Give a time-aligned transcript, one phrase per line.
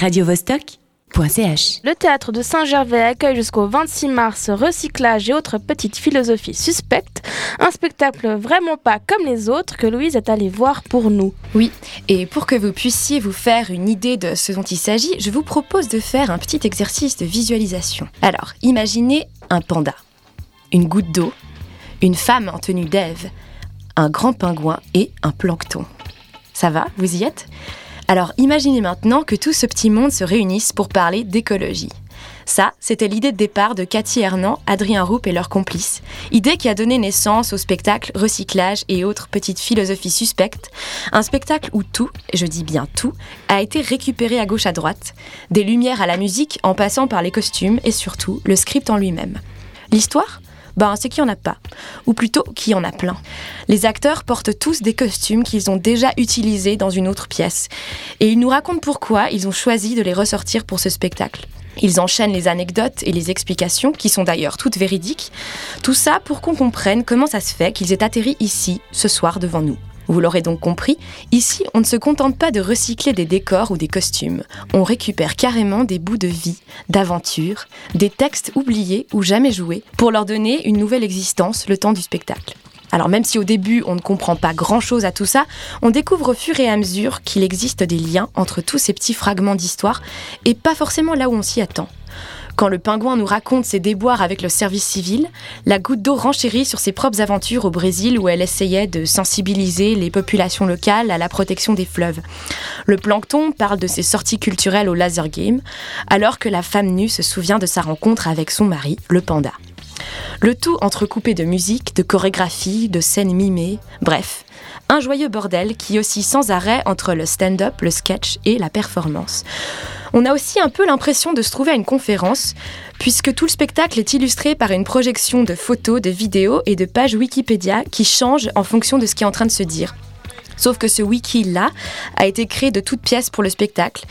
[0.00, 1.80] radiovostok.ch.
[1.84, 7.20] Le théâtre de Saint-Gervais accueille jusqu'au 26 mars Recyclage et autres petites philosophies suspectes,
[7.58, 11.34] un spectacle vraiment pas comme les autres que Louise est allée voir pour nous.
[11.54, 11.70] Oui,
[12.08, 15.30] et pour que vous puissiez vous faire une idée de ce dont il s'agit, je
[15.30, 18.08] vous propose de faire un petit exercice de visualisation.
[18.22, 19.94] Alors, imaginez un panda,
[20.72, 21.34] une goutte d'eau,
[22.00, 23.28] une femme en tenue d'Ève,
[23.96, 25.84] un grand pingouin et un plancton.
[26.54, 27.46] Ça va Vous y êtes?
[28.10, 31.92] Alors imaginez maintenant que tout ce petit monde se réunisse pour parler d'écologie.
[32.44, 36.02] Ça, c'était l'idée de départ de Cathy Hernan, Adrien Roupe et leurs complices.
[36.32, 40.72] Idée qui a donné naissance au spectacle Recyclage et autres petites philosophies suspectes.
[41.12, 43.12] Un spectacle où tout, je dis bien tout,
[43.46, 45.14] a été récupéré à gauche à droite.
[45.52, 48.96] Des lumières à la musique en passant par les costumes et surtout le script en
[48.96, 49.38] lui-même.
[49.92, 50.42] L'histoire?
[50.76, 51.56] Ben, c'est qu'il n'y en a pas,
[52.06, 53.16] ou plutôt qu'il y en a plein.
[53.68, 57.68] Les acteurs portent tous des costumes qu'ils ont déjà utilisés dans une autre pièce,
[58.20, 61.46] et ils nous racontent pourquoi ils ont choisi de les ressortir pour ce spectacle.
[61.82, 65.32] Ils enchaînent les anecdotes et les explications, qui sont d'ailleurs toutes véridiques,
[65.82, 69.38] tout ça pour qu'on comprenne comment ça se fait qu'ils aient atterri ici, ce soir,
[69.38, 69.78] devant nous.
[70.10, 70.98] Vous l'aurez donc compris,
[71.30, 74.42] ici on ne se contente pas de recycler des décors ou des costumes,
[74.74, 76.58] on récupère carrément des bouts de vie,
[76.88, 81.92] d'aventure, des textes oubliés ou jamais joués, pour leur donner une nouvelle existence le temps
[81.92, 82.56] du spectacle.
[82.90, 85.46] Alors même si au début on ne comprend pas grand-chose à tout ça,
[85.80, 89.14] on découvre au fur et à mesure qu'il existe des liens entre tous ces petits
[89.14, 90.02] fragments d'histoire
[90.44, 91.86] et pas forcément là où on s'y attend.
[92.60, 95.26] Quand le pingouin nous raconte ses déboires avec le service civil,
[95.64, 99.94] la goutte d'eau renchérit sur ses propres aventures au Brésil où elle essayait de sensibiliser
[99.94, 102.20] les populations locales à la protection des fleuves.
[102.84, 105.62] Le plancton parle de ses sorties culturelles au laser game,
[106.06, 109.52] alors que la femme nue se souvient de sa rencontre avec son mari, le panda.
[110.42, 114.44] Le tout entrecoupé de musique, de chorégraphie, de scènes mimées, bref,
[114.90, 119.44] un joyeux bordel qui oscille sans arrêt entre le stand-up, le sketch et la performance.
[120.12, 122.54] On a aussi un peu l'impression de se trouver à une conférence,
[122.98, 126.84] puisque tout le spectacle est illustré par une projection de photos, de vidéos et de
[126.84, 129.94] pages Wikipédia qui changent en fonction de ce qui est en train de se dire.
[130.56, 131.70] Sauf que ce wiki-là
[132.16, 134.04] a été créé de toutes pièces pour le spectacle,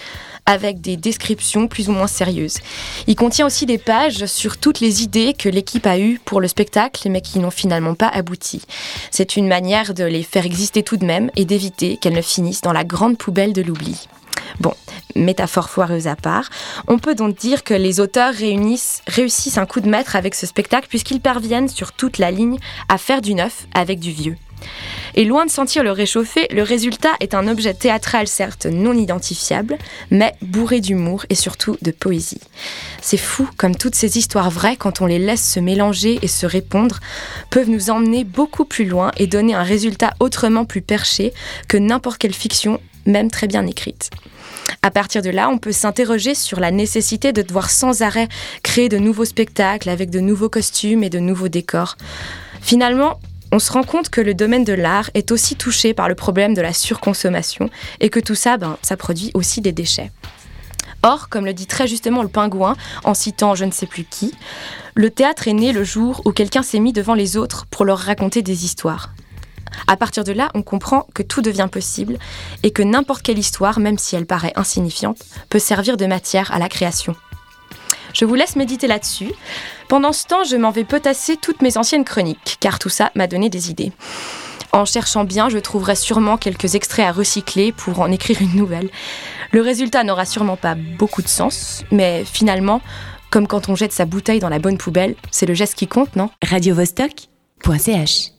[0.45, 2.57] avec des descriptions plus ou moins sérieuses.
[3.05, 6.47] Il contient aussi des pages sur toutes les idées que l'équipe a eues pour le
[6.47, 8.63] spectacle, mais qui n'ont finalement pas abouti.
[9.11, 12.61] C'est une manière de les faire exister tout de même et d'éviter qu'elles ne finissent
[12.61, 14.07] dans la grande poubelle de l'oubli.
[14.59, 14.73] Bon,
[15.15, 16.49] métaphore foireuse à part,
[16.87, 20.87] on peut donc dire que les auteurs réussissent un coup de maître avec ce spectacle
[20.87, 22.57] puisqu'ils parviennent sur toute la ligne
[22.87, 24.35] à faire du neuf avec du vieux.
[25.15, 29.77] Et loin de sentir le réchauffer, le résultat est un objet théâtral certes non identifiable,
[30.11, 32.41] mais bourré d'humour et surtout de poésie.
[33.01, 36.45] C'est fou comme toutes ces histoires vraies, quand on les laisse se mélanger et se
[36.45, 36.99] répondre,
[37.49, 41.33] peuvent nous emmener beaucoup plus loin et donner un résultat autrement plus perché
[41.67, 44.09] que n'importe quelle fiction, même très bien écrite.
[44.81, 48.29] À partir de là, on peut s'interroger sur la nécessité de devoir sans arrêt
[48.63, 51.97] créer de nouveaux spectacles avec de nouveaux costumes et de nouveaux décors.
[52.61, 53.19] Finalement,
[53.51, 56.53] on se rend compte que le domaine de l'art est aussi touché par le problème
[56.53, 60.11] de la surconsommation et que tout ça, ben, ça produit aussi des déchets.
[61.01, 64.33] Or, comme le dit très justement le pingouin en citant je ne sais plus qui,
[64.95, 67.99] le théâtre est né le jour où quelqu'un s'est mis devant les autres pour leur
[67.99, 69.11] raconter des histoires.
[69.87, 72.17] À partir de là, on comprend que tout devient possible
[72.63, 75.19] et que n'importe quelle histoire, même si elle paraît insignifiante,
[75.49, 77.15] peut servir de matière à la création.
[78.13, 79.31] Je vous laisse méditer là-dessus.
[79.87, 83.27] Pendant ce temps, je m'en vais potasser toutes mes anciennes chroniques, car tout ça m'a
[83.27, 83.91] donné des idées.
[84.71, 88.89] En cherchant bien, je trouverai sûrement quelques extraits à recycler pour en écrire une nouvelle.
[89.51, 92.81] Le résultat n'aura sûrement pas beaucoup de sens, mais finalement,
[93.31, 96.15] comme quand on jette sa bouteille dans la bonne poubelle, c'est le geste qui compte,
[96.15, 96.29] non?
[96.43, 98.38] Radiovostok.ch